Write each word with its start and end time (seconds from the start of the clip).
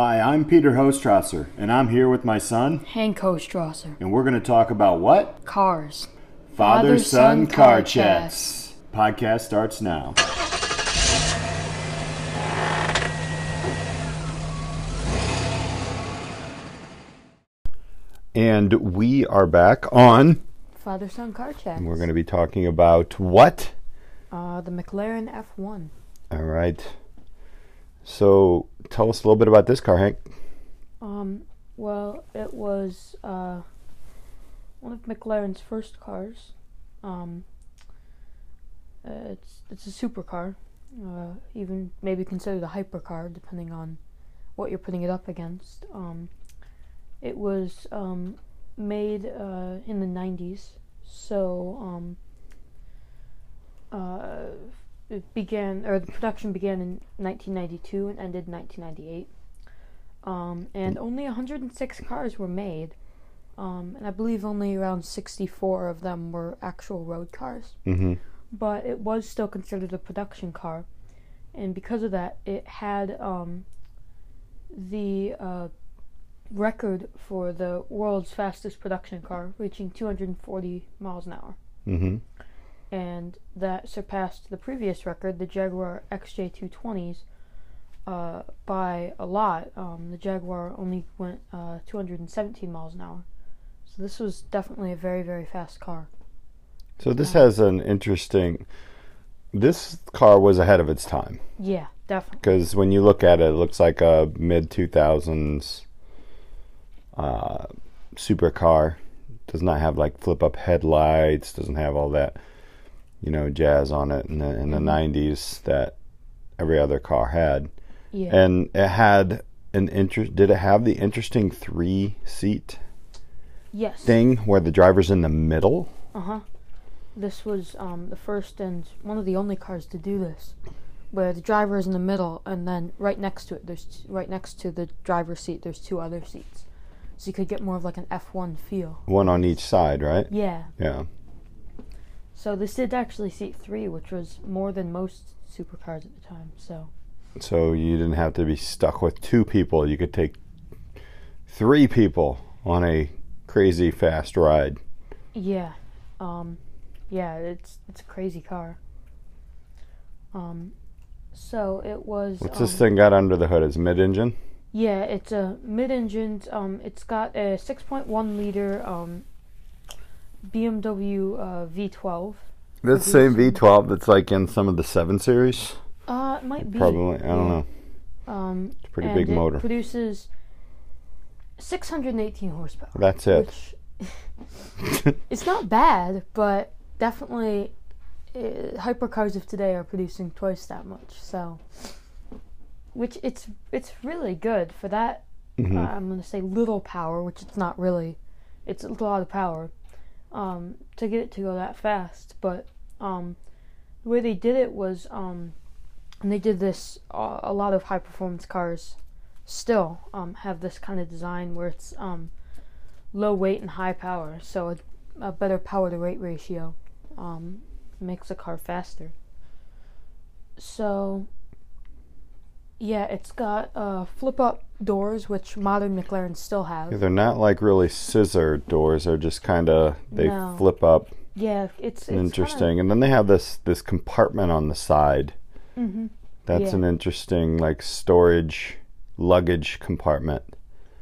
Hi, 0.00 0.20
I'm 0.20 0.44
Peter 0.44 0.74
Hostrasser, 0.74 1.48
and 1.58 1.72
I'm 1.72 1.88
here 1.88 2.08
with 2.08 2.24
my 2.24 2.38
son, 2.38 2.84
Hank 2.84 3.18
Ostrasser. 3.24 3.96
and 3.98 4.12
we're 4.12 4.22
going 4.22 4.34
to 4.34 4.40
talk 4.40 4.70
about 4.70 5.00
what? 5.00 5.44
Cars. 5.44 6.06
Father 6.54 7.00
Son 7.00 7.46
Father-son 7.46 7.46
Car 7.48 7.66
car 7.66 7.82
Chats. 7.82 8.74
Podcast 8.94 9.40
starts 9.40 9.80
now. 9.80 10.14
And 18.36 18.94
we 18.94 19.26
are 19.26 19.48
back 19.48 19.92
on. 19.92 20.40
Father 20.76 21.08
Son 21.08 21.32
Car 21.32 21.52
Chat. 21.54 21.82
We're 21.82 21.96
going 21.96 22.06
to 22.06 22.14
be 22.14 22.22
talking 22.22 22.68
about 22.68 23.18
what? 23.18 23.72
Uh, 24.30 24.60
the 24.60 24.70
McLaren 24.70 25.28
F1. 25.58 25.88
All 26.30 26.44
right. 26.44 26.86
So 28.04 28.67
tell 28.90 29.08
us 29.10 29.22
a 29.22 29.28
little 29.28 29.36
bit 29.36 29.48
about 29.48 29.66
this 29.66 29.80
car, 29.80 29.98
Hank. 29.98 30.18
Um, 31.00 31.42
well, 31.76 32.24
it 32.34 32.52
was 32.52 33.16
uh, 33.22 33.62
one 34.80 34.92
of 34.92 35.02
McLaren's 35.02 35.60
first 35.60 36.00
cars. 36.00 36.52
Um, 37.02 37.44
it's 39.04 39.62
it's 39.70 39.86
a 39.86 39.90
supercar, 39.90 40.56
uh, 41.02 41.34
even 41.54 41.92
maybe 42.02 42.24
considered 42.24 42.62
a 42.62 42.68
hypercar, 42.68 43.32
depending 43.32 43.72
on 43.72 43.98
what 44.56 44.70
you're 44.70 44.78
putting 44.78 45.02
it 45.02 45.10
up 45.10 45.28
against. 45.28 45.86
Um, 45.94 46.28
it 47.22 47.36
was 47.36 47.86
um, 47.92 48.36
made 48.76 49.26
uh, 49.26 49.76
in 49.86 50.00
the 50.00 50.06
90s, 50.06 50.70
so 51.04 51.78
um, 51.80 52.16
uh, 53.92 54.50
it 55.10 55.34
began, 55.34 55.86
or 55.86 55.98
the 55.98 56.12
production 56.12 56.52
began 56.52 56.80
in 56.80 57.00
1992 57.16 58.08
and 58.08 58.18
ended 58.18 58.46
in 58.46 58.52
1998. 58.52 59.28
Um, 60.24 60.66
and 60.74 60.98
only 60.98 61.24
106 61.24 62.00
cars 62.00 62.38
were 62.38 62.48
made, 62.48 62.94
um, 63.56 63.94
and 63.96 64.06
I 64.06 64.10
believe 64.10 64.44
only 64.44 64.74
around 64.74 65.04
64 65.04 65.88
of 65.88 66.00
them 66.00 66.32
were 66.32 66.58
actual 66.60 67.04
road 67.04 67.32
cars. 67.32 67.74
Mm-hmm. 67.86 68.14
But 68.52 68.84
it 68.84 68.98
was 68.98 69.28
still 69.28 69.48
considered 69.48 69.92
a 69.92 69.98
production 69.98 70.52
car, 70.52 70.84
and 71.54 71.74
because 71.74 72.02
of 72.02 72.10
that, 72.10 72.38
it 72.44 72.66
had 72.66 73.18
um, 73.20 73.64
the 74.70 75.34
uh, 75.38 75.68
record 76.50 77.08
for 77.16 77.52
the 77.52 77.84
world's 77.88 78.32
fastest 78.32 78.80
production 78.80 79.22
car, 79.22 79.52
reaching 79.58 79.90
240 79.90 80.86
miles 81.00 81.26
an 81.26 81.32
hour 81.32 81.54
Mm-hmm. 81.88 82.16
And 82.90 83.38
that 83.54 83.88
surpassed 83.88 84.50
the 84.50 84.56
previous 84.56 85.04
record, 85.06 85.38
the 85.38 85.46
Jaguar 85.46 86.02
XJ220s, 86.10 87.18
uh, 88.06 88.42
by 88.66 89.12
a 89.18 89.26
lot. 89.26 89.70
Um, 89.76 90.08
the 90.10 90.16
Jaguar 90.16 90.74
only 90.78 91.04
went 91.18 91.40
uh, 91.52 91.78
217 91.86 92.70
miles 92.72 92.94
an 92.94 93.00
hour, 93.02 93.24
so 93.84 94.02
this 94.02 94.18
was 94.18 94.42
definitely 94.42 94.92
a 94.92 94.96
very 94.96 95.22
very 95.22 95.44
fast 95.44 95.80
car. 95.80 96.08
So 96.98 97.12
this 97.12 97.32
has 97.34 97.58
an 97.60 97.80
interesting. 97.80 98.66
This 99.52 99.98
car 100.12 100.38
was 100.38 100.58
ahead 100.58 100.78
of 100.80 100.88
its 100.90 101.04
time 101.06 101.40
Yeah, 101.58 101.86
definitely. 102.06 102.38
because 102.40 102.76
when 102.76 102.92
you 102.92 103.00
look 103.00 103.22
at 103.24 103.40
it, 103.40 103.46
it 103.48 103.52
looks 103.52 103.80
like 103.80 104.00
a 104.02 104.30
mid 104.38 104.70
two 104.70 104.86
thousands 104.88 105.86
uh, 107.16 107.66
supercar. 108.14 108.96
Does 109.46 109.62
not 109.62 109.80
have 109.80 109.96
like 109.96 110.18
flip 110.18 110.42
up 110.42 110.56
headlights. 110.56 111.52
Doesn't 111.54 111.76
have 111.76 111.96
all 111.96 112.10
that, 112.10 112.36
you 113.22 113.30
know, 113.32 113.50
jazz 113.50 113.90
on 113.92 114.10
it 114.10 114.26
in 114.26 114.38
the 114.38 114.58
in 114.60 114.70
the 114.70 114.78
Mhm. 114.78 114.84
nineties 114.84 115.60
that 115.64 115.96
every 116.58 116.78
other 116.78 116.98
car 116.98 117.28
had. 117.28 117.68
Yeah, 118.12 118.34
And 118.34 118.70
it 118.74 118.88
had 118.88 119.42
an 119.74 119.88
interest. 119.88 120.34
Did 120.34 120.50
it 120.50 120.56
have 120.58 120.84
the 120.84 120.94
interesting 120.94 121.50
three 121.50 122.16
seat 122.24 122.78
yes. 123.72 124.02
thing 124.02 124.38
where 124.38 124.60
the 124.60 124.70
driver's 124.70 125.10
in 125.10 125.20
the 125.22 125.28
middle? 125.28 125.88
Uh 126.14 126.20
huh. 126.20 126.40
This 127.16 127.44
was 127.44 127.74
um, 127.78 128.10
the 128.10 128.16
first 128.16 128.60
and 128.60 128.86
one 129.02 129.18
of 129.18 129.24
the 129.24 129.36
only 129.36 129.56
cars 129.56 129.86
to 129.86 129.98
do 129.98 130.18
this, 130.18 130.54
where 131.10 131.32
the 131.32 131.40
driver 131.40 131.76
is 131.76 131.86
in 131.86 131.92
the 131.92 131.98
middle, 131.98 132.42
and 132.46 132.66
then 132.66 132.92
right 132.98 133.18
next 133.18 133.46
to 133.46 133.56
it, 133.56 133.66
there's 133.66 133.84
t- 133.84 134.04
right 134.08 134.30
next 134.30 134.54
to 134.60 134.70
the 134.70 134.88
driver's 135.04 135.40
seat, 135.40 135.62
there's 135.62 135.80
two 135.80 135.98
other 136.00 136.24
seats, 136.24 136.64
so 137.16 137.28
you 137.28 137.32
could 137.32 137.48
get 137.48 137.60
more 137.60 137.76
of 137.76 137.84
like 137.84 137.96
an 137.96 138.06
F1 138.10 138.56
feel. 138.56 139.00
One 139.06 139.28
on 139.28 139.44
each 139.44 139.60
side, 139.64 140.00
right? 140.00 140.26
Yeah. 140.30 140.64
Yeah. 140.78 141.04
So 142.38 142.54
this 142.54 142.74
did 142.74 142.94
actually 142.94 143.30
seat 143.30 143.56
three, 143.56 143.88
which 143.88 144.12
was 144.12 144.38
more 144.46 144.70
than 144.70 144.92
most 144.92 145.34
supercars 145.52 146.04
at 146.04 146.14
the 146.14 146.20
time. 146.24 146.52
So 146.56 146.88
So 147.40 147.72
you 147.72 147.96
didn't 147.96 148.12
have 148.12 148.34
to 148.34 148.44
be 148.44 148.54
stuck 148.54 149.02
with 149.02 149.20
two 149.20 149.44
people. 149.44 149.88
You 149.88 149.98
could 149.98 150.12
take 150.12 150.36
three 151.48 151.88
people 151.88 152.38
on 152.64 152.84
a 152.84 153.10
crazy 153.48 153.90
fast 153.90 154.36
ride. 154.36 154.78
yeah, 155.34 155.72
um, 156.20 156.58
yeah, 157.10 157.38
it's 157.38 157.80
it's 157.88 158.02
a 158.02 158.04
crazy 158.04 158.40
car. 158.40 158.78
Um, 160.32 160.74
so 161.32 161.82
it 161.84 162.06
was. 162.06 162.38
What's 162.38 162.60
um, 162.60 162.66
this 162.66 162.78
thing 162.78 162.94
got 162.94 163.12
under 163.12 163.36
the 163.36 163.48
hood? 163.48 163.64
Is 163.64 163.76
mid-engine? 163.76 164.36
Yeah, 164.70 165.02
it's 165.02 165.32
a 165.32 165.56
mid-engined. 165.64 166.48
Um, 166.52 166.80
it's 166.84 167.02
got 167.02 167.34
a 167.34 167.56
6.1 167.56 168.36
liter 168.36 168.86
um, 168.86 169.24
BMW 170.46 171.38
uh, 171.38 171.66
V12. 171.66 172.34
That 172.84 173.02
same 173.02 173.34
V12 173.34 173.88
that's 173.88 174.08
like 174.08 174.30
in 174.30 174.46
some 174.46 174.68
of 174.68 174.76
the 174.76 174.84
seven 174.84 175.18
series. 175.18 175.76
Uh, 176.06 176.38
it 176.40 176.46
might 176.46 176.70
be. 176.70 176.78
Probably. 176.78 177.16
I 177.16 177.26
don't 177.28 177.48
know. 177.48 177.66
Um, 178.32 178.70
It's 178.78 178.88
a 178.88 178.90
pretty 178.90 179.08
and 179.08 179.16
big 179.18 179.28
it 179.28 179.34
motor. 179.34 179.58
Produces 179.58 180.28
618 181.58 182.50
horsepower. 182.50 182.90
That's 182.94 183.26
it. 183.26 183.74
Which 184.78 185.14
it's 185.30 185.44
not 185.46 185.68
bad, 185.68 186.22
but 186.34 186.72
definitely 186.98 187.72
uh, 188.36 188.78
hypercars 188.80 189.34
of 189.34 189.46
today 189.46 189.74
are 189.74 189.84
producing 189.84 190.30
twice 190.32 190.66
that 190.66 190.86
much. 190.86 191.10
So, 191.20 191.58
which 192.92 193.18
it's 193.22 193.48
it's 193.72 193.92
really 194.04 194.34
good 194.34 194.72
for 194.72 194.88
that. 194.88 195.24
Mhm. 195.58 195.76
Uh, 195.76 195.90
I'm 195.90 196.08
gonna 196.08 196.22
say 196.22 196.40
little 196.40 196.80
power, 196.80 197.22
which 197.22 197.42
it's 197.42 197.56
not 197.56 197.78
really. 197.78 198.18
It's 198.66 198.84
a 198.84 198.88
lot 198.88 199.22
of 199.22 199.28
power 199.28 199.70
um, 200.32 200.74
to 200.96 201.08
get 201.08 201.20
it 201.20 201.30
to 201.32 201.40
go 201.40 201.54
that 201.54 201.76
fast. 201.76 202.34
But 202.40 202.66
um, 203.00 203.36
the 204.02 204.10
way 204.10 204.20
they 204.20 204.34
did 204.34 204.56
it 204.56 204.72
was, 204.72 205.06
um, 205.10 205.52
and 206.20 206.32
they 206.32 206.38
did 206.38 206.60
this. 206.60 206.98
Uh, 207.10 207.40
a 207.42 207.52
lot 207.52 207.72
of 207.72 207.84
high 207.84 207.98
performance 207.98 208.46
cars 208.46 208.96
still 209.44 210.00
um, 210.12 210.34
have 210.34 210.60
this 210.60 210.78
kind 210.78 211.00
of 211.00 211.08
design 211.08 211.54
where 211.54 211.68
it's 211.68 211.94
um, 211.98 212.30
low 213.12 213.32
weight 213.32 213.60
and 213.60 213.70
high 213.70 213.92
power, 213.92 214.38
so 214.42 214.70
a, 214.70 214.76
a 215.28 215.32
better 215.32 215.58
power 215.58 215.90
to 215.90 215.96
weight 215.96 216.20
ratio 216.20 216.74
um, 217.16 217.62
makes 218.00 218.30
a 218.30 218.34
car 218.34 218.58
faster. 218.58 219.12
So, 220.58 221.26
yeah, 222.78 223.04
it's 223.06 223.32
got 223.32 223.70
uh, 223.74 224.04
flip 224.04 224.38
up 224.40 224.64
doors, 224.82 225.28
which 225.28 225.56
modern 225.56 226.00
McLarens 226.00 226.36
still 226.36 226.64
have. 226.64 226.92
Yeah, 226.92 226.98
they're 226.98 227.10
not 227.10 227.36
like 227.38 227.60
really 227.62 227.88
scissor 227.88 228.58
doors. 228.58 229.04
They're 229.04 229.16
just 229.16 229.42
kind 229.42 229.68
of 229.68 229.96
they 230.12 230.28
No. 230.28 230.54
flip 230.56 230.82
up. 230.84 231.08
Yeah, 231.34 231.68
it's, 231.78 232.02
it's 232.02 232.08
interesting. 232.08 232.78
And 232.80 232.90
then 232.90 233.00
they 233.00 233.08
have 233.10 233.26
this 233.26 233.56
this 233.64 233.82
compartment 233.82 234.50
on 234.52 234.68
the 234.68 234.74
side. 234.74 235.34
hmm 235.74 236.06
That's 236.46 236.70
Yeah. 236.72 236.76
an 236.76 236.84
interesting 236.84 237.56
like 237.58 237.82
storage 237.82 238.76
luggage 239.16 239.80
compartment 239.80 240.44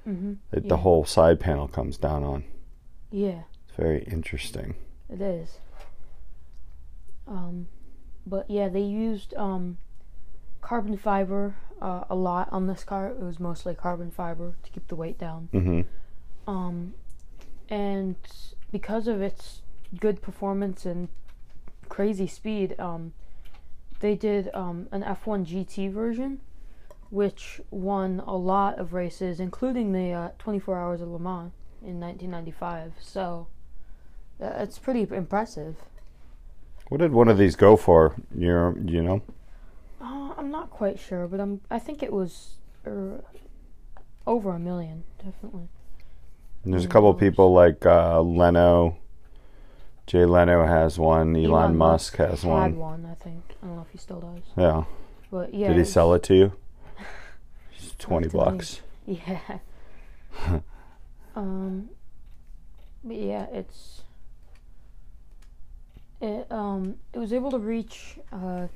hmm 0.05 0.35
that 0.51 0.69
the 0.69 0.79
whole 0.79 1.05
side 1.05 1.39
panel 1.41 1.69
comes 1.69 1.99
down 1.99 2.23
on. 2.25 2.45
Yeah, 3.11 3.43
It's 3.69 3.77
very 3.77 4.03
interesting. 4.05 4.75
it 5.11 5.21
is. 5.21 5.59
Um, 7.27 7.67
but 8.27 8.49
yeah, 8.51 8.69
they 8.69 8.81
used 8.83 9.35
um, 9.35 9.79
carbon 10.61 10.97
fiber 10.97 11.55
uh, 11.81 12.05
a 12.09 12.15
lot 12.15 12.49
on 12.53 12.67
this 12.67 12.85
car. 12.85 13.09
It 13.09 13.21
was 13.21 13.39
mostly 13.39 13.75
carbon 13.75 14.11
fiber 14.11 14.55
to 14.63 14.71
keep 14.71 14.89
the 14.89 14.97
weight 14.97 15.19
down. 15.19 15.49
hmm 15.53 15.81
Um, 16.47 16.95
and 17.69 18.17
because 18.73 19.09
of 19.09 19.21
its 19.21 19.63
good 20.01 20.23
performance 20.23 20.87
and 20.87 21.09
crazy 21.89 22.27
speed, 22.27 22.79
um, 22.79 23.13
they 24.01 24.15
did 24.15 24.51
um, 24.55 24.89
an 24.93 25.03
F1 25.03 25.47
GT 25.47 25.91
version, 25.91 26.41
which 27.11 27.61
won 27.71 28.23
a 28.27 28.37
lot 28.37 28.79
of 28.79 28.93
races, 28.93 29.41
including 29.41 29.93
the 29.93 30.13
uh, 30.13 30.29
24 30.39 30.79
Hours 30.79 31.01
of 31.01 31.09
Le 31.09 31.19
Mans 31.19 31.53
in 31.83 32.01
1995. 32.01 32.95
So 33.01 33.49
uh, 34.41 34.53
it's 34.59 34.79
pretty 34.79 35.07
impressive. 35.11 35.77
What 36.89 37.01
did 37.01 37.13
one 37.13 37.29
of 37.29 37.39
these 37.39 37.57
go 37.57 37.77
for? 37.77 38.15
You 38.37 38.77
you 38.85 39.03
know? 39.03 39.23
I'm 40.47 40.53
not 40.53 40.71
quite 40.71 41.01
sure, 41.01 41.27
but 41.27 41.41
I'm. 41.41 41.61
I 41.73 41.81
think 41.81 42.05
it 42.05 42.13
was 42.13 42.59
er, 42.87 43.25
over 44.29 44.51
a 44.55 44.61
million, 44.61 45.03
definitely. 45.19 45.69
And 46.63 46.73
there's 46.73 46.85
a 46.85 46.87
Mm, 46.87 46.91
couple 46.93 47.11
of 47.11 47.19
people 47.19 47.53
like 47.53 47.85
uh, 47.85 48.21
Leno. 48.21 48.97
Jay 50.07 50.25
Leno 50.25 50.65
has 50.65 51.01
one. 51.01 51.35
Elon, 51.35 51.51
Elon 51.51 51.77
Musk, 51.77 52.15
has 52.19 52.43
Had 52.43 52.49
one. 52.49 52.63
Had 52.71 52.79
one, 52.79 53.07
I 53.11 53.15
think. 53.15 53.43
I 53.61 53.67
don't 53.67 53.75
know 53.75 53.83
if 53.83 53.91
he 53.91 53.99
still 53.99 54.21
does, 54.21 54.45
Yeah. 54.57 54.85
but 55.33 55.53
yeah. 55.53 55.67
Did 55.67 55.79
he 55.79 55.85
sell 55.85 56.15
it 56.15 56.23
to 56.25 56.35
you? 56.37 56.53
It's 57.77 57.93
twenty 57.99 58.29
me. 58.29 58.33
bucks. 58.33 58.83
Yeah. 59.07 59.59
um. 61.35 61.91
But 63.03 63.17
yeah, 63.17 63.47
it's. 63.53 64.03
It 66.21 66.47
um 66.53 66.99
it 67.13 67.19
was 67.19 67.33
able 67.33 67.51
to 67.51 67.59
reach 67.59 68.19
uh, 68.33 68.69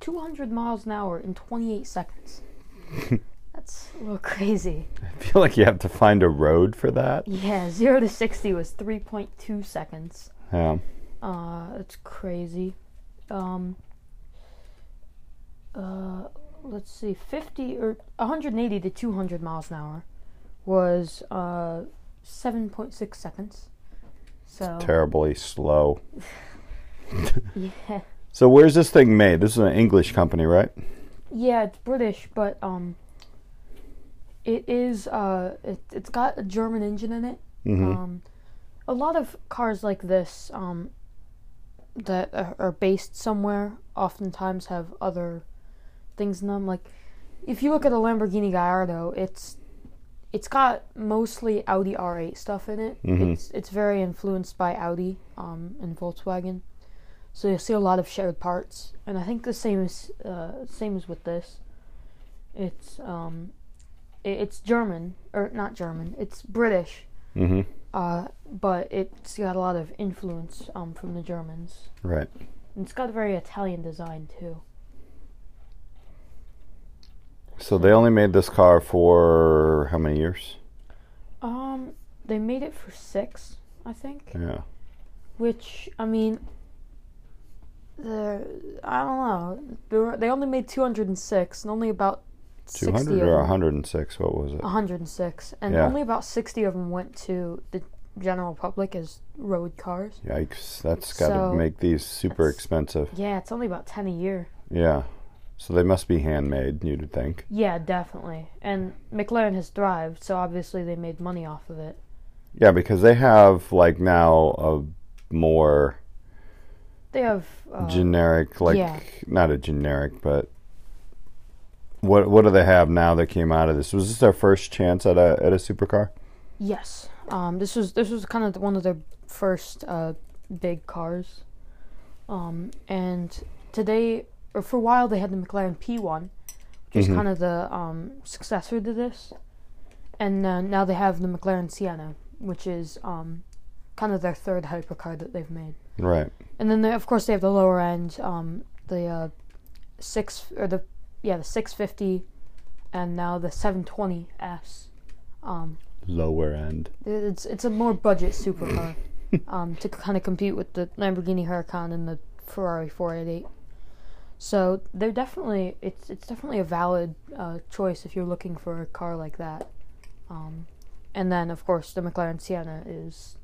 200 0.00 0.50
miles 0.50 0.86
an 0.86 0.92
hour 0.92 1.18
in 1.18 1.34
28 1.34 1.86
seconds. 1.86 2.42
That's 3.54 3.88
a 3.94 3.98
little 3.98 4.18
crazy. 4.18 4.88
I 5.02 5.22
feel 5.22 5.40
like 5.40 5.56
you 5.56 5.64
have 5.64 5.78
to 5.80 5.88
find 5.88 6.22
a 6.22 6.28
road 6.28 6.74
for 6.74 6.90
that. 6.92 7.28
Yeah, 7.28 7.70
zero 7.70 8.00
to 8.00 8.08
60 8.08 8.54
was 8.54 8.72
3.2 8.72 9.64
seconds. 9.64 10.30
Yeah. 10.52 10.78
Uh, 11.22 11.76
that's 11.76 11.96
crazy. 11.96 12.74
Um. 13.30 13.76
Uh, 15.74 16.24
let's 16.62 16.90
see, 16.90 17.14
50 17.14 17.76
or 17.76 17.96
180 18.16 18.80
to 18.80 18.90
200 18.90 19.42
miles 19.42 19.70
an 19.70 19.76
hour 19.76 20.04
was 20.64 21.22
uh 21.30 21.82
7.6 22.24 23.14
seconds. 23.14 23.68
So 24.46 24.78
Terribly 24.80 25.34
slow. 25.34 26.00
yeah, 27.54 28.00
So 28.32 28.48
where's 28.48 28.74
this 28.74 28.90
thing 28.90 29.16
made? 29.16 29.40
This 29.40 29.52
is 29.52 29.58
an 29.58 29.72
English 29.72 30.12
company, 30.12 30.44
right? 30.46 30.70
yeah, 31.32 31.64
it's 31.64 31.78
British, 31.78 32.28
but 32.34 32.58
um, 32.62 32.96
it 34.44 34.64
is 34.68 35.06
uh, 35.08 35.56
it 35.62 35.78
it's 35.92 36.10
got 36.10 36.38
a 36.38 36.42
German 36.42 36.82
engine 36.82 37.12
in 37.12 37.24
it. 37.24 37.38
Mm-hmm. 37.66 37.90
Um, 37.92 38.22
a 38.88 38.94
lot 38.94 39.16
of 39.16 39.36
cars 39.48 39.84
like 39.84 40.02
this 40.02 40.50
um, 40.54 40.90
that 41.94 42.30
are, 42.32 42.56
are 42.58 42.72
based 42.72 43.14
somewhere 43.14 43.74
oftentimes 43.96 44.66
have 44.66 44.92
other 45.00 45.42
things 46.16 46.42
in 46.42 46.48
them. 46.48 46.66
Like 46.66 46.80
if 47.46 47.62
you 47.62 47.70
look 47.70 47.84
at 47.84 47.92
a 47.92 47.96
Lamborghini 47.96 48.50
Gallardo, 48.50 49.12
it's 49.16 49.56
it's 50.32 50.48
got 50.48 50.84
mostly 50.96 51.66
Audi 51.66 51.94
R8 51.94 52.36
stuff 52.36 52.68
in 52.68 52.80
it. 52.80 53.02
Mhm. 53.02 53.32
It's 53.32 53.50
it's 53.52 53.70
very 53.70 54.02
influenced 54.02 54.56
by 54.58 54.74
Audi 54.74 55.18
um, 55.36 55.76
and 55.80 55.96
Volkswagen. 55.96 56.62
So 57.32 57.48
you'll 57.48 57.58
see 57.58 57.72
a 57.72 57.80
lot 57.80 57.98
of 57.98 58.08
shared 58.08 58.40
parts, 58.40 58.92
and 59.06 59.16
I 59.16 59.22
think 59.22 59.44
the 59.44 59.52
same 59.52 59.84
is 59.84 60.10
uh, 60.24 60.66
same 60.68 60.96
as 60.96 61.08
with 61.08 61.24
this. 61.24 61.58
It's 62.54 62.98
um, 63.00 63.52
it's 64.24 64.60
German 64.60 65.14
or 65.32 65.50
not 65.52 65.74
German. 65.74 66.14
It's 66.18 66.42
British, 66.42 67.04
mm-hmm. 67.36 67.62
uh, 67.94 68.28
but 68.50 68.88
it's 68.90 69.38
got 69.38 69.56
a 69.56 69.58
lot 69.58 69.76
of 69.76 69.92
influence 69.96 70.68
um, 70.74 70.92
from 70.92 71.14
the 71.14 71.22
Germans. 71.22 71.88
Right. 72.02 72.28
And 72.74 72.84
it's 72.84 72.92
got 72.92 73.08
a 73.08 73.12
very 73.12 73.34
Italian 73.34 73.82
design 73.82 74.28
too. 74.38 74.62
So 77.58 77.78
they 77.78 77.90
only 77.90 78.10
made 78.10 78.32
this 78.32 78.48
car 78.48 78.80
for 78.80 79.88
how 79.90 79.98
many 79.98 80.18
years? 80.18 80.56
Um, 81.42 81.92
they 82.24 82.38
made 82.38 82.62
it 82.62 82.74
for 82.74 82.90
six, 82.90 83.56
I 83.84 83.92
think. 83.92 84.32
Yeah. 84.34 84.62
Which 85.36 85.88
I 85.98 86.06
mean, 86.06 86.40
the 88.02 88.78
I 88.84 89.02
don't 89.02 89.18
know. 89.18 89.76
They, 89.88 89.96
were, 89.98 90.16
they 90.16 90.30
only 90.30 90.46
made 90.46 90.68
two 90.68 90.80
hundred 90.82 91.08
and 91.08 91.18
six, 91.18 91.64
and 91.64 91.70
only 91.70 91.88
about 91.88 92.22
Two 92.66 92.86
sixty 92.86 92.92
hundred 92.92 93.22
of 93.22 93.28
or 93.28 93.44
hundred 93.46 93.74
and 93.74 93.86
six? 93.86 94.18
What 94.20 94.36
was 94.36 94.52
it? 94.52 94.62
hundred 94.62 95.00
and 95.00 95.08
six, 95.08 95.54
and 95.60 95.74
Yeah. 95.74 95.86
only 95.86 96.02
about 96.02 96.24
sixty 96.24 96.62
of 96.64 96.74
them 96.74 96.90
went 96.90 97.16
to 97.26 97.62
the 97.72 97.82
general 98.18 98.54
public 98.54 98.94
as 98.94 99.20
road 99.36 99.76
cars. 99.76 100.20
Yikes! 100.26 100.82
That's 100.82 101.12
got 101.12 101.28
to 101.28 101.34
So, 101.34 101.52
make 101.54 101.78
these 101.78 102.04
super 102.04 102.48
expensive. 102.48 103.08
Yeah, 103.14 103.38
it's 103.38 103.50
only 103.52 103.66
about 103.66 103.86
ten 103.86 104.06
a 104.06 104.10
year. 104.12 104.48
Yeah. 104.70 105.02
So 105.56 105.74
they 105.74 105.82
must 105.82 106.08
be 106.08 106.20
handmade. 106.20 106.82
You'd 106.84 107.12
think. 107.12 107.44
Yeah, 107.50 107.78
definitely. 107.78 108.48
And 108.62 108.94
McLaren 109.12 109.54
has 109.56 109.68
thrived, 109.68 110.24
so 110.24 110.36
obviously 110.36 110.82
they 110.84 110.96
made 110.96 111.20
money 111.20 111.44
off 111.44 111.68
of 111.68 111.78
it. 111.78 111.98
Yeah, 112.54 112.70
because 112.72 113.02
they 113.02 113.14
have 113.14 113.70
like 113.70 114.00
now 114.00 114.54
a 114.58 115.34
more 115.34 115.99
They 117.12 117.22
have 117.22 117.44
uh, 117.72 117.88
generic, 117.88 118.60
like 118.60 118.76
yeah. 118.76 119.00
not 119.26 119.50
a 119.50 119.58
generic, 119.58 120.20
but 120.22 120.48
what 122.00 122.30
what 122.30 122.44
do 122.44 122.50
they 122.50 122.64
have 122.64 122.88
now 122.88 123.14
that 123.16 123.26
came 123.26 123.52
out 123.52 123.68
of 123.68 123.76
this? 123.76 123.92
Was 123.92 124.08
this 124.08 124.18
their 124.18 124.32
first 124.32 124.72
chance 124.72 125.04
at 125.06 125.18
a 125.18 125.38
at 125.42 125.52
a 125.52 125.56
supercar? 125.56 126.10
yes. 126.58 127.08
Um, 127.28 127.58
this 127.58 127.76
was 127.76 127.92
this 127.92 128.10
was 128.10 128.26
kind 128.26 128.44
of 128.44 128.60
one 128.60 128.74
of 128.76 128.82
their 128.82 128.96
first 129.26 129.84
uh, 129.86 130.14
big 130.60 130.86
cars. 130.86 131.42
Um, 132.28 132.70
and 132.88 133.44
today, 133.72 134.26
or 134.54 134.62
for 134.62 134.76
a 134.76 134.80
while, 134.80 135.06
they 135.08 135.18
had 135.18 135.30
the 135.30 135.36
McLaren 135.36 135.76
P1, 135.76 136.28
which 136.92 136.96
is 137.04 137.08
Mhm. 137.08 137.14
kind 137.14 137.28
of 137.28 137.38
the 137.38 137.72
um, 137.72 138.12
successor 138.24 138.80
to 138.80 138.92
this. 138.92 139.32
And 140.18 140.44
uh, 140.44 140.60
now 140.60 140.84
they 140.84 140.94
have 140.94 141.20
the 141.20 141.28
McLaren 141.28 141.70
Senna, 141.70 142.14
which 142.38 142.66
is 142.66 142.98
um, 143.02 143.42
kind 144.00 144.14
of 144.14 144.22
their 144.22 144.34
third 144.34 144.64
hypercar 144.64 145.18
that 145.18 145.34
they've 145.34 145.50
made. 145.50 145.74
Right. 145.98 146.32
And 146.58 146.70
then 146.70 146.80
they, 146.80 146.92
of 146.92 147.04
course 147.04 147.26
they 147.26 147.34
have 147.34 147.42
the 147.42 147.50
lower 147.50 147.78
end, 147.78 148.18
um, 148.20 148.64
the 148.88 149.04
uh, 149.04 149.28
six 149.98 150.46
or 150.56 150.66
the 150.66 150.82
yeah 151.22 151.36
the 151.36 151.44
650, 151.44 152.24
and 152.94 153.14
now 153.14 153.38
the 153.38 153.48
720s. 153.48 154.86
Um, 155.42 155.76
Lower 156.06 156.52
end. 156.54 156.88
it's 157.04 157.44
it's 157.44 157.66
a 157.66 157.70
more 157.70 157.92
budget 157.92 158.32
supercar 158.32 158.96
um, 159.48 159.76
to 159.76 159.88
kind 159.90 160.16
of 160.16 160.22
compete 160.22 160.56
with 160.56 160.72
the 160.72 160.88
Lamborghini 160.96 161.46
Huracan 161.46 161.92
and 161.92 162.08
the 162.08 162.18
Ferrari 162.46 162.88
488. 162.88 163.46
So 164.38 164.80
they're 164.94 165.12
definitely 165.12 165.76
it's 165.82 166.08
it's 166.08 166.26
definitely 166.26 166.58
a 166.58 166.64
valid 166.64 167.14
uh, 167.36 167.58
choice 167.70 168.06
if 168.06 168.16
you're 168.16 168.24
looking 168.24 168.56
for 168.56 168.80
a 168.80 168.86
car 168.86 169.14
like 169.14 169.36
that. 169.36 169.68
Um, 170.30 170.66
and 171.14 171.30
then 171.30 171.50
of 171.50 171.66
course 171.66 171.92
the 171.92 172.00
McLaren 172.00 172.40
Senna 172.40 172.82
is 172.86 173.36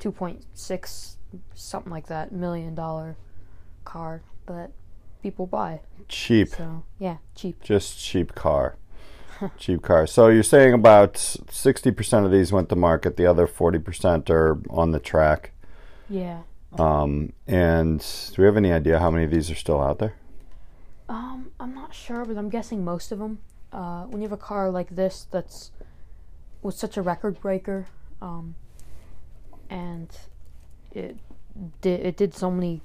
2.6 0.00 1.16
something 1.54 1.92
like 1.92 2.06
that 2.06 2.32
million 2.32 2.74
dollar 2.74 3.16
car 3.84 4.22
that 4.46 4.70
people 5.22 5.46
buy. 5.46 5.80
Cheap. 6.08 6.48
So 6.48 6.84
yeah, 6.98 7.18
cheap. 7.34 7.62
Just 7.62 7.98
cheap 7.98 8.34
car. 8.34 8.76
cheap 9.58 9.82
car. 9.82 10.06
So 10.06 10.28
you're 10.28 10.42
saying 10.42 10.74
about 10.74 11.16
sixty 11.16 11.90
percent 11.90 12.26
of 12.26 12.32
these 12.32 12.52
went 12.52 12.68
to 12.68 12.76
market. 12.76 13.16
The 13.16 13.26
other 13.26 13.46
forty 13.46 13.78
percent 13.78 14.30
are 14.30 14.60
on 14.70 14.92
the 14.92 15.00
track. 15.00 15.52
Yeah. 16.08 16.42
Um, 16.78 17.32
and 17.46 18.04
do 18.34 18.42
we 18.42 18.46
have 18.46 18.56
any 18.56 18.72
idea 18.72 18.98
how 18.98 19.10
many 19.10 19.24
of 19.24 19.30
these 19.30 19.50
are 19.50 19.54
still 19.54 19.80
out 19.80 20.00
there? 20.00 20.14
Um, 21.08 21.52
I'm 21.60 21.74
not 21.74 21.94
sure, 21.94 22.24
but 22.24 22.36
I'm 22.36 22.48
guessing 22.48 22.84
most 22.84 23.12
of 23.12 23.18
them. 23.18 23.38
Uh, 23.72 24.04
when 24.04 24.20
you 24.20 24.28
have 24.28 24.32
a 24.32 24.40
car 24.40 24.70
like 24.70 24.94
this 24.94 25.26
that's 25.30 25.70
was 26.62 26.76
such 26.76 26.96
a 26.96 27.02
record 27.02 27.40
breaker, 27.40 27.86
um, 28.22 28.54
and 29.70 30.10
it 30.92 31.16
did 31.80 32.00
it 32.00 32.16
did 32.16 32.34
so 32.34 32.50
many 32.50 32.82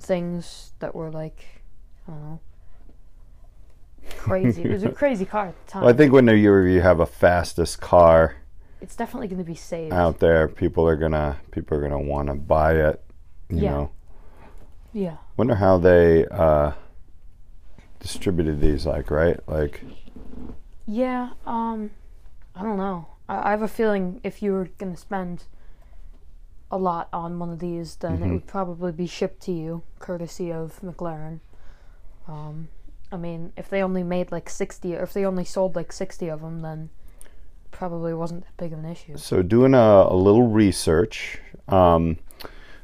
things 0.00 0.72
that 0.78 0.94
were 0.94 1.10
like 1.10 1.44
I 2.06 2.12
don't 2.12 2.22
know 2.22 2.40
crazy. 4.16 4.62
it 4.62 4.70
was 4.70 4.84
a 4.84 4.90
crazy 5.02 5.24
car 5.24 5.48
at 5.48 5.66
the 5.66 5.70
time. 5.70 5.82
Well, 5.82 5.92
I 5.92 5.96
think 5.96 6.12
when 6.12 6.26
you 6.28 6.56
you 6.58 6.80
have 6.80 7.00
a 7.00 7.06
fastest 7.06 7.80
car 7.80 8.36
it's 8.80 8.94
definitely 8.94 9.26
going 9.26 9.38
to 9.40 9.44
be 9.44 9.56
saved. 9.56 9.92
out 9.92 10.20
there, 10.20 10.46
people 10.46 10.86
are 10.86 10.96
gonna 10.96 11.36
people 11.50 11.76
are 11.76 11.80
gonna 11.80 12.00
want 12.00 12.28
to 12.28 12.34
buy 12.34 12.74
it. 12.74 13.02
You 13.48 13.62
Yeah. 13.62 13.70
know. 13.70 13.90
Yeah. 14.92 15.16
Wonder 15.36 15.56
how 15.56 15.78
they 15.78 16.26
uh, 16.28 16.72
distributed 18.00 18.60
these. 18.60 18.86
Like, 18.86 19.10
right? 19.10 19.38
Like, 19.48 19.82
Yeah, 20.86 21.30
um, 21.44 21.90
I 22.54 22.62
don't 22.62 22.76
know. 22.76 23.06
I, 23.28 23.48
I 23.48 23.50
have 23.50 23.62
a 23.62 23.68
feeling 23.68 24.20
if 24.22 24.42
you 24.42 24.52
were 24.52 24.68
going 24.78 24.94
to 24.94 25.00
spend 25.00 25.44
a 26.70 26.76
lot 26.78 27.08
on 27.12 27.38
one 27.38 27.50
of 27.50 27.58
these, 27.60 27.96
then 27.96 28.22
it 28.22 28.26
Mhm. 28.26 28.32
would 28.32 28.46
probably 28.46 28.92
be 28.92 29.06
shipped 29.06 29.40
to 29.42 29.52
you, 29.52 29.82
courtesy 29.98 30.52
of 30.52 30.80
McLaren. 30.82 31.40
Um, 32.26 32.68
I 33.10 33.16
mean, 33.16 33.52
if 33.56 33.70
they 33.70 33.82
only 33.82 34.02
made 34.02 34.30
like 34.30 34.50
60, 34.50 34.94
or 34.96 35.02
if 35.02 35.14
they 35.14 35.24
only 35.24 35.44
sold 35.44 35.74
like 35.76 35.92
60 35.92 36.28
of 36.28 36.42
them, 36.42 36.60
then 36.60 36.90
probably 37.70 38.12
wasn't 38.12 38.44
that 38.44 38.56
big 38.58 38.72
of 38.72 38.80
an 38.80 38.84
issue. 38.84 39.16
So, 39.16 39.42
doing 39.42 39.72
a, 39.74 40.06
a 40.10 40.14
little 40.14 40.46
research, 40.46 41.40
um, 41.68 42.18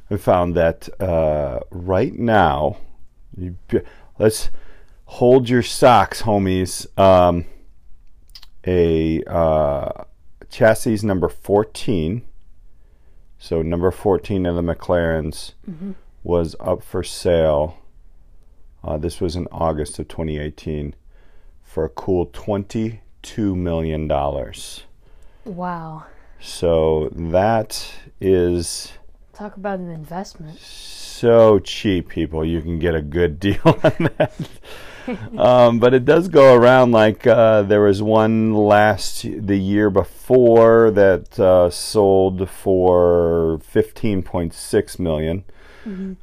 we 0.09 0.17
found 0.17 0.55
that 0.55 0.89
uh, 1.01 1.59
right 1.69 2.17
now, 2.17 2.77
you, 3.37 3.55
let's 4.17 4.49
hold 5.05 5.47
your 5.49 5.61
socks, 5.63 6.23
homies. 6.23 6.87
Um, 6.99 7.45
a 8.65 9.21
uh, 9.23 10.05
chassis 10.49 11.05
number 11.05 11.29
14, 11.29 12.23
so 13.45 13.61
number 13.61 13.91
14 13.91 14.47
of 14.47 14.55
the 14.55 14.61
McLarens, 14.63 15.53
hmm 15.65 15.91
was 16.23 16.55
up 16.59 16.81
for 16.81 17.03
sale. 17.03 17.77
Uh, 18.83 18.97
this 18.97 19.21
was 19.21 19.35
in 19.35 19.47
August 19.51 19.99
of 19.99 20.07
2018 20.07 20.95
for 21.61 21.85
a 21.85 21.89
cool 21.89 22.25
$22 22.25 22.99
million. 23.55 24.07
Wow. 25.45 26.05
So 26.39 27.09
that 27.11 27.93
is 28.19 28.93
Talk 29.33 29.55
about 29.55 29.77
an 29.77 29.91
investment. 29.91 30.57
so 30.57 31.59
cheap, 31.59 32.09
people. 32.09 32.43
You 32.43 32.59
can 32.63 32.79
get 32.79 32.95
a 32.95 33.03
good 33.03 33.39
deal 33.39 33.61
on 33.65 34.09
that. 34.17 34.33
um, 35.37 35.79
but 35.79 35.93
it 35.93 36.05
does 36.05 36.27
go 36.27 36.55
around 36.55 36.91
like 36.91 37.27
uh, 37.27 37.61
there 37.63 37.81
was 37.81 38.01
one 38.01 38.53
last 38.53 39.23
the 39.23 39.57
year 39.57 39.89
before 39.89 40.91
that 40.91 41.39
uh, 41.39 41.69
sold 41.69 42.49
for 42.49 43.59
fifteen 43.63 44.23
point 44.23 44.53
six 44.53 44.97
million. 44.99 45.43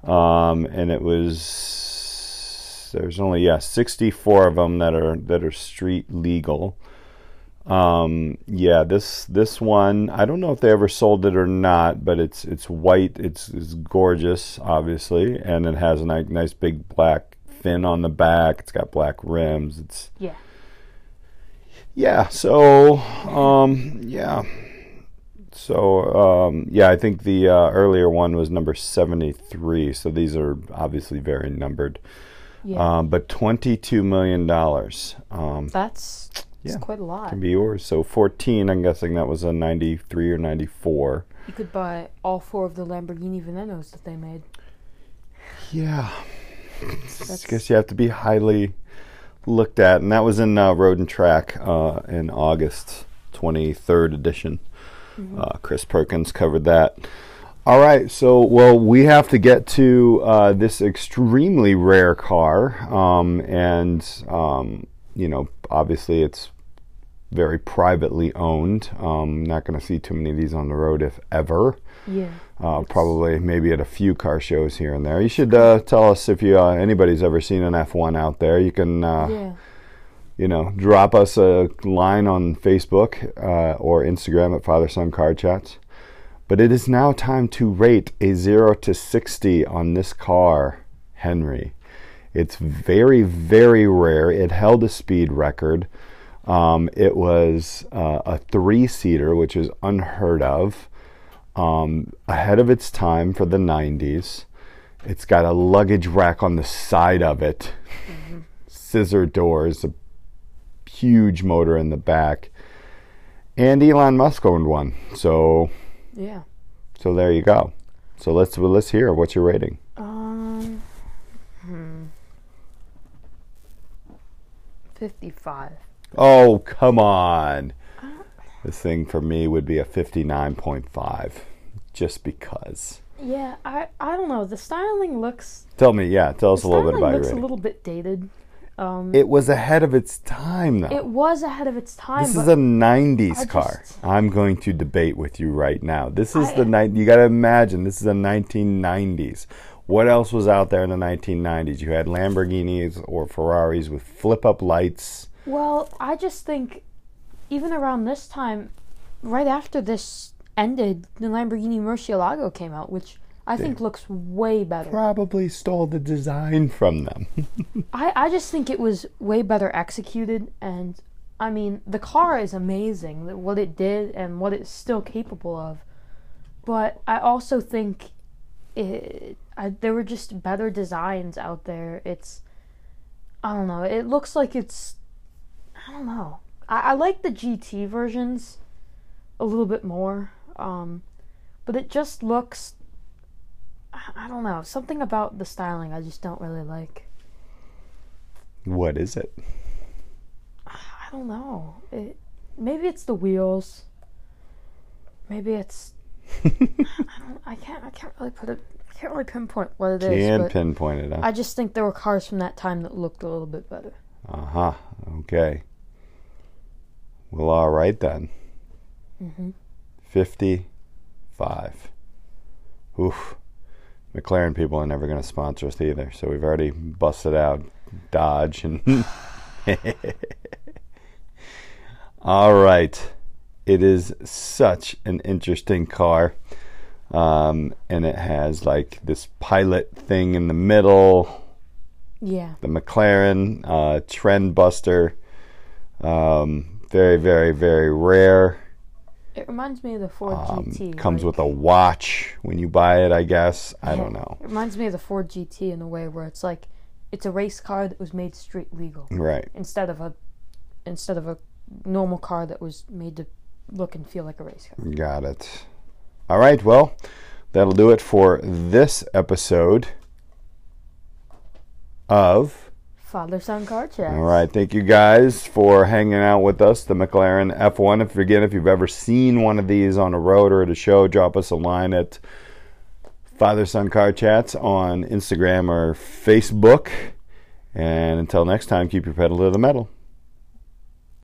Um, 0.03 0.67
and 0.67 0.91
it 0.91 1.03
was 1.03 2.91
there's 2.93 3.21
only 3.21 3.45
yeah 3.45 3.59
sixty 3.59 4.11
four 4.11 4.47
of 4.49 4.57
them 4.57 4.79
that 4.79 4.95
are 4.95 5.17
that 5.17 5.45
are 5.45 5.53
street 5.53 6.07
legal. 6.13 6.77
Um, 7.67 8.39
yeah, 8.47 8.83
this 8.83 9.25
this 9.27 9.61
one 9.61 10.11
I 10.11 10.25
don't 10.25 10.41
know 10.41 10.51
if 10.51 10.61
they 10.61 10.71
ever 10.73 10.89
sold 10.89 11.25
it 11.25 11.37
or 11.37 11.47
not, 11.47 12.05
but 12.05 12.19
it's 12.19 12.45
it's 12.45 12.69
white. 12.69 13.19
It's 13.21 13.49
it's 13.51 13.75
gorgeous, 13.75 14.59
obviously, 14.61 15.39
and 15.39 15.65
it 15.67 15.77
has 15.77 16.01
a 16.01 16.07
nice, 16.07 16.27
nice 16.29 16.53
big 16.53 16.89
black 16.89 17.32
fin 17.63 17.85
on 17.85 18.03
the 18.03 18.09
back. 18.09 18.59
It's 18.61 18.73
got 18.73 18.91
black 18.91 19.17
rims. 19.23 19.79
It's 19.79 20.11
Yeah. 20.19 20.35
yeah. 21.95 22.29
So 22.29 22.97
um, 22.99 24.01
yeah. 24.03 24.43
So 25.53 26.03
um, 26.15 26.67
yeah, 26.71 26.91
I 26.91 26.97
think 26.97 27.23
the 27.23 27.49
uh, 27.49 27.71
earlier 27.71 28.09
one 28.09 28.37
was 28.37 28.51
number 28.51 28.75
seventy 28.75 29.33
three. 29.33 29.93
So 29.93 30.11
these 30.11 30.37
are 30.37 30.59
obviously 30.73 31.21
very 31.21 31.51
numbered. 31.51 31.99
Yeah. 32.65 32.99
Um, 32.99 33.09
but 33.09 33.29
twenty 33.29 33.77
two 33.77 34.03
million 34.03 34.47
dollars. 34.47 35.17
Um, 35.31 35.69
that's 35.69 36.31
that's 36.63 36.77
yeah. 36.77 36.81
quite 36.81 37.01
a 37.01 37.05
lot. 37.05 37.31
can 37.31 37.41
be 37.41 37.51
yours. 37.51 37.85
So 37.85 38.05
14, 38.05 38.71
I'm 38.71 38.83
guessing 38.83 39.15
that 39.15 39.27
was 39.27 39.43
a 39.43 39.53
93 39.53 40.31
or 40.31 40.39
94. 40.39 41.25
You 41.49 41.53
could 41.53 41.73
buy 41.73 42.09
all 42.23 42.39
four 42.39 42.67
of 42.67 42.77
the 42.77 42.87
Lamborghini 42.87 43.45
Venenos 43.45 43.91
that 43.91 44.05
they 44.05 44.15
made. 44.15 44.43
Yeah. 45.73 46.09
I 46.83 47.37
guess 47.49 47.71
you 47.71 47.77
have 47.77 47.87
to 47.89 47.95
be 47.95 48.09
highly 48.09 48.73
looked 49.47 49.79
at. 49.79 50.01
And 50.01 50.13
that 50.13 50.25
was 50.25 50.39
in 50.39 50.57
uh, 50.59 50.73
Road 50.73 50.99
and 50.99 51.09
Track 51.09 51.57
uh, 51.61 52.01
in 52.09 52.31
August 52.31 53.05
23rd 53.33 54.15
edition. 54.15 54.59
Uh, 55.37 55.59
Chris 55.63 55.85
Perkins 55.85 56.33
covered 56.33 56.65
that. 56.65 56.97
All 57.65 57.79
right, 57.79 58.11
so 58.11 58.41
well, 58.41 58.77
we 58.77 59.05
have 59.05 59.29
to 59.29 59.39
get 59.39 59.67
to 59.69 60.21
uh, 60.25 60.53
this 60.53 60.81
extremely 60.81 61.77
rare 61.77 62.15
car, 62.17 62.81
um, 62.93 63.41
and 63.43 64.05
um, 64.27 64.89
you 65.15 65.29
know, 65.29 65.49
obviously, 65.71 66.23
it's 66.23 66.51
very 67.33 67.59
privately 67.59 68.33
owned. 68.35 68.91
Um, 68.99 69.43
not 69.45 69.65
going 69.65 69.79
to 69.79 69.85
see 69.85 69.99
too 69.99 70.15
many 70.15 70.31
of 70.31 70.37
these 70.37 70.55
on 70.55 70.69
the 70.69 70.75
road, 70.75 71.03
if 71.03 71.19
ever. 71.31 71.77
Yeah. 72.07 72.29
Uh, 72.61 72.83
probably 72.83 73.39
maybe 73.39 73.73
at 73.73 73.81
a 73.81 73.85
few 73.85 74.15
car 74.15 74.39
shows 74.41 74.77
here 74.77 74.95
and 74.95 75.05
there. 75.05 75.21
You 75.21 75.29
should 75.29 75.55
uh, 75.55 75.81
tell 75.81 76.11
us 76.11 76.29
if 76.29 76.43
you 76.43 76.59
uh, 76.59 76.71
anybody's 76.73 77.23
ever 77.23 77.41
seen 77.41 77.63
an 77.63 77.73
F1 77.73 78.17
out 78.17 78.39
there. 78.39 78.59
You 78.61 78.71
can 78.73 79.03
uh, 79.03 79.27
Yeah. 79.29 79.53
you 80.37 80.49
know 80.49 80.73
drop 80.77 81.15
us 81.15 81.37
a 81.37 81.69
line 81.85 82.27
on 82.27 82.55
Facebook 82.55 83.33
uh, 83.37 83.77
or 83.79 84.05
Instagram 84.05 84.55
at 84.57 84.65
Father 84.65 84.89
Son 84.89 85.11
Car 85.11 85.35
Chats. 85.35 85.79
But 86.49 86.61
it 86.61 86.71
is 86.71 86.87
now 86.89 87.13
time 87.13 87.49
to 87.49 87.69
rate 87.71 88.13
a 88.21 88.35
zero 88.35 88.75
to 88.75 88.93
sixty 88.95 89.65
on 89.65 89.95
this 89.95 90.13
car, 90.13 90.85
Henry. 91.15 91.73
It's 92.35 92.57
very 92.57 93.23
very 93.23 93.87
rare. 93.87 94.31
It 94.31 94.53
held 94.53 94.85
a 94.85 94.89
speed 94.89 95.33
record. 95.33 95.87
Um, 96.47 96.89
it 96.97 97.17
was 97.17 97.87
uh, 97.93 98.21
a 98.27 98.39
three 98.39 98.87
seater, 98.87 99.35
which 99.37 99.55
is 99.57 99.71
unheard 99.83 100.43
of 100.43 100.89
um, 101.55 102.13
ahead 102.27 102.59
of 102.59 102.69
its 102.71 102.91
time 102.91 103.33
for 103.33 103.47
the 103.47 103.59
90s. 103.59 104.45
It's 105.05 105.25
got 105.25 105.45
a 105.45 105.53
luggage 105.53 106.07
rack 106.07 106.43
on 106.43 106.57
the 106.57 106.65
side 106.65 107.23
of 107.23 107.43
it, 107.43 107.73
scissor 108.69 109.27
doors, 109.27 109.85
a 109.85 109.93
huge 110.89 111.43
motor 111.43 111.77
in 111.77 111.91
the 111.91 111.97
back, 111.97 112.51
and 113.57 113.83
Elon 113.83 114.17
Musk 114.17 114.47
owned 114.47 114.67
one. 114.67 114.95
So, 115.15 115.71
Yeah. 116.15 116.43
so 116.99 117.13
there 117.15 117.33
you 117.33 117.43
go. 117.43 117.73
So 118.17 118.33
let's 118.33 118.57
well, 118.57 118.71
let's 118.71 118.91
hear 118.93 119.13
what's 119.13 119.35
your 119.35 119.45
rating. 119.45 119.79
Um. 119.97 120.81
Hmm. 121.63 122.05
Fifty-five. 124.95 125.73
Oh 126.19 126.61
come 126.65 126.99
on! 126.99 127.73
This 128.65 128.79
thing 128.79 129.07
for 129.07 129.21
me 129.21 129.49
would 129.49 129.65
be 129.67 129.79
a 129.79 129.85
59.5, 129.85 131.33
just 131.93 132.23
because. 132.25 133.01
Yeah, 133.23 133.57
I 133.65 133.89
I 134.01 134.17
don't 134.17 134.29
know. 134.29 134.45
The 134.45 134.57
styling 134.57 135.21
looks. 135.21 135.67
Tell 135.77 135.93
me, 135.93 136.07
yeah, 136.07 136.33
tell 136.33 136.53
us 136.53 136.63
a 136.65 136.69
little 136.69 136.85
bit 136.91 136.95
about 136.99 137.11
it. 137.11 137.13
your 137.15 137.23
looks 137.23 137.33
a 137.33 137.37
little 137.37 137.57
bit 137.57 137.83
dated. 137.85 138.29
Um, 138.79 139.15
It 139.15 139.29
was 139.29 139.49
ahead 139.51 139.83
of 139.83 139.95
its 139.95 140.19
time, 140.19 140.81
though. 140.81 140.89
it 140.91 141.05
was 141.05 141.43
ahead 141.43 141.67
of 141.67 141.77
its 141.77 141.95
time. 141.95 142.23
This 142.25 142.35
is 142.35 142.49
a 142.49 142.55
90s 142.57 143.39
I 143.41 143.45
car. 143.45 143.83
I'm 144.03 144.31
going 144.31 144.57
to 144.59 144.73
debate 144.73 145.17
with 145.17 145.39
you 145.39 145.51
right 145.51 145.83
now. 145.83 146.09
This 146.09 146.35
is 146.35 146.49
I- 146.49 146.55
the 146.55 146.65
night 146.65 146.93
you 146.93 147.05
got 147.05 147.17
to 147.17 147.23
imagine 147.25 147.85
this 147.85 147.99
is 147.99 148.05
the 148.05 148.13
1990s. 148.15 149.47
What 149.87 150.09
else 150.09 150.33
was 150.33 150.49
out 150.49 150.71
there 150.71 150.83
in 150.83 150.91
the 150.91 150.97
1990s? 150.97 151.81
You 151.81 151.91
had 151.93 152.07
Lamborghinis 152.07 153.05
or 153.07 153.27
Ferraris 153.29 153.89
with 153.91 154.03
flip 154.03 154.47
up 154.47 154.63
lights. 154.63 155.29
Well, 155.47 155.89
I 155.99 156.17
just 156.17 156.47
think 156.47 156.83
even 157.51 157.73
around 157.73 158.05
this 158.05 158.27
time, 158.27 158.71
right 159.23 159.47
after 159.47 159.81
this 159.81 160.33
ended, 160.57 161.07
the 161.17 161.27
Lamborghini 161.27 161.81
Murcielago 161.81 162.53
came 162.53 162.73
out, 162.73 162.91
which 162.91 163.19
I 163.47 163.57
think 163.57 163.81
looks 163.81 164.09
way 164.09 164.63
better. 164.65 164.91
Probably 164.91 165.49
stole 165.49 165.87
the 165.87 165.99
design 165.99 166.69
from 166.69 167.05
them. 167.05 167.27
I, 167.93 168.13
I 168.15 168.31
just 168.31 168.51
think 168.51 168.71
it 168.71 168.79
was 168.79 169.07
way 169.19 169.43
better 169.43 169.75
executed, 169.75 170.53
and 170.61 171.01
I 171.41 171.51
mean, 171.51 171.81
the 171.87 171.99
car 171.99 172.39
is 172.39 172.55
amazing, 172.55 173.43
what 173.43 173.59
it 173.59 173.77
did 173.77 174.15
and 174.15 174.39
what 174.39 174.53
it's 174.53 174.71
still 174.71 175.03
capable 175.03 175.57
of. 175.57 175.79
But 176.65 177.03
I 177.07 177.19
also 177.19 177.61
think 177.61 178.11
it, 178.77 179.37
I, 179.57 179.71
there 179.71 179.93
were 179.93 180.05
just 180.05 180.41
better 180.41 180.71
designs 180.71 181.37
out 181.37 181.65
there. 181.65 182.01
It's, 182.05 182.43
I 183.43 183.55
don't 183.55 183.67
know, 183.67 183.83
it 183.83 184.07
looks 184.07 184.37
like 184.37 184.55
it's, 184.55 184.95
I 185.87 185.93
don't 185.93 186.07
know. 186.07 186.41
I, 186.69 186.81
I 186.81 186.93
like 186.95 187.23
the 187.23 187.31
GT 187.31 187.87
versions 187.89 188.59
a 189.41 189.45
little 189.45 189.67
bit 189.67 189.85
more, 189.85 190.33
um, 190.57 191.03
but 191.65 191.75
it 191.77 191.91
just 191.91 192.23
looks, 192.23 192.75
I, 193.93 194.01
I 194.17 194.29
don't 194.29 194.45
know, 194.45 194.63
something 194.63 195.03
about 195.03 195.39
the 195.39 195.45
styling 195.45 195.93
I 195.93 196.01
just 196.01 196.23
don't 196.23 196.41
really 196.41 196.63
like. 196.65 197.05
what 198.65 198.97
is 198.97 199.17
it? 199.17 199.33
I 200.67 201.09
don't 201.11 201.27
know. 201.27 201.77
It 201.91 202.17
maybe 202.57 202.87
it's 202.87 203.03
the 203.05 203.15
wheels. 203.15 203.85
Maybe 205.29 205.53
it's 205.55 205.95
I 206.45 206.49
don't 207.19 207.41
I 207.45 207.55
can't 207.57 207.85
I 207.85 207.91
can't 207.91 208.13
really 208.19 208.31
put 208.31 208.49
it 208.49 208.61
I 208.89 208.95
can't 208.99 209.13
really 209.13 209.25
pinpoint 209.25 209.71
what 209.77 209.89
it 209.89 210.03
is. 210.05 210.09
Can 210.27 210.49
pinpoint 210.49 211.01
it, 211.01 211.13
huh? 211.13 211.21
I 211.23 211.33
just 211.33 211.57
think 211.57 211.75
there 211.75 211.85
were 211.85 211.93
cars 211.93 212.27
from 212.27 212.39
that 212.39 212.57
time 212.57 212.83
that 212.83 212.97
looked 212.97 213.23
a 213.23 213.29
little 213.29 213.47
bit 213.47 213.69
better. 213.69 213.93
Uh 214.29 214.45
huh. 214.47 214.73
Okay. 215.19 215.65
Well, 217.33 217.49
all 217.49 217.71
right 217.71 217.99
then. 217.99 218.29
Mm-hmm. 219.23 219.51
55. 220.09 221.91
Oof. 223.01 223.37
McLaren 224.15 224.55
people 224.55 224.77
are 224.79 224.87
never 224.87 225.07
going 225.07 225.21
to 225.21 225.27
sponsor 225.27 225.67
us 225.67 225.81
either, 225.81 226.11
so 226.13 226.29
we've 226.29 226.45
already 226.45 226.71
busted 226.71 227.35
out 227.35 227.63
Dodge 228.11 228.63
and. 228.65 229.05
All 232.21 232.55
right. 232.55 233.13
It 233.65 233.83
is 233.83 234.15
such 234.25 234.97
an 235.05 235.21
interesting 235.21 235.87
car. 235.87 236.35
Um, 237.11 237.75
and 237.89 238.05
it 238.07 238.17
has 238.17 238.65
like 238.65 238.99
this 239.05 239.29
pilot 239.41 239.91
thing 239.95 240.35
in 240.35 240.49
the 240.49 240.55
middle, 240.55 241.43
Yeah. 242.21 242.55
the 242.61 242.69
McLaren 242.69 243.63
uh, 243.65 244.01
Trend 244.09 244.55
Buster. 244.55 245.15
Um, 246.01 246.72
very, 246.93 247.17
very, 247.17 247.51
very 247.53 247.93
rare. 247.93 248.59
It 249.35 249.49
reminds 249.49 249.83
me 249.83 249.95
of 249.95 250.03
the 250.03 250.09
Ford 250.11 250.35
Um, 250.35 250.67
GT. 250.67 250.93
comes 250.97 251.23
like- 251.23 251.27
with 251.33 251.39
a 251.39 251.47
watch 251.47 252.37
when 252.43 252.59
you 252.59 252.69
buy 252.69 253.03
it, 253.03 253.11
I 253.13 253.23
guess. 253.23 253.75
I 253.83 253.97
don't 253.97 254.13
know. 254.13 254.37
It 254.41 254.47
reminds 254.49 254.77
me 254.77 254.87
of 254.87 254.93
the 254.93 254.99
Ford 254.99 255.29
GT 255.31 255.73
in 255.73 255.81
a 255.81 255.89
way 255.89 256.07
where 256.07 256.27
it's 256.27 256.45
like 256.45 256.69
it's 257.11 257.25
a 257.27 257.31
race 257.31 257.59
car 257.61 257.89
that 257.89 257.99
was 257.99 258.13
made 258.15 258.35
street 258.35 258.69
legal 258.73 259.07
Right. 259.11 259.49
instead 259.55 259.89
of 259.91 260.01
a 260.01 260.13
instead 260.87 261.17
of 261.17 261.27
a 261.27 261.39
normal 261.87 262.19
car 262.19 262.45
that 262.47 262.61
was 262.61 262.85
made 262.91 263.17
to 263.17 263.27
look 263.71 263.95
and 263.95 264.07
feel 264.07 264.25
like 264.25 264.39
a 264.41 264.45
race 264.45 264.69
car. 264.69 264.91
Got 264.93 265.25
it. 265.25 265.65
All 266.29 266.39
right. 266.39 266.63
Well, 266.63 266.93
that'll 267.53 267.73
do 267.73 267.91
it 267.91 268.01
for 268.03 268.39
this 268.43 269.03
episode 269.15 269.89
of. 272.09 272.71
Father 273.13 273.41
son 273.41 273.67
car 273.67 273.87
chat. 273.89 274.15
All 274.15 274.23
right. 274.23 274.51
Thank 274.51 274.73
you 274.73 274.81
guys 274.81 275.47
for 275.47 275.85
hanging 275.85 276.15
out 276.15 276.41
with 276.41 276.63
us. 276.63 276.83
The 276.85 276.95
McLaren 276.95 277.55
F1. 277.59 278.01
If 278.01 278.17
again, 278.17 278.43
if 278.43 278.55
you've 278.55 278.67
ever 278.67 278.89
seen 278.89 279.43
one 279.43 279.59
of 279.59 279.69
these 279.69 279.99
on 279.99 280.15
a 280.15 280.19
road 280.19 280.51
or 280.51 280.63
at 280.63 280.71
a 280.71 280.75
show, 280.75 281.07
drop 281.09 281.37
us 281.37 281.51
a 281.51 281.57
line 281.57 281.93
at 281.93 282.19
Father 283.37 283.67
Son 283.67 283.91
Car 283.91 284.13
Chats 284.13 284.55
on 284.55 285.05
Instagram 285.05 285.69
or 285.69 285.93
Facebook. 285.93 286.91
And 287.75 288.19
until 288.19 288.47
next 288.47 288.67
time, 288.67 288.89
keep 288.89 289.05
your 289.05 289.13
pedal 289.13 289.37
to 289.37 289.51
the 289.51 289.59
metal. 289.59 289.91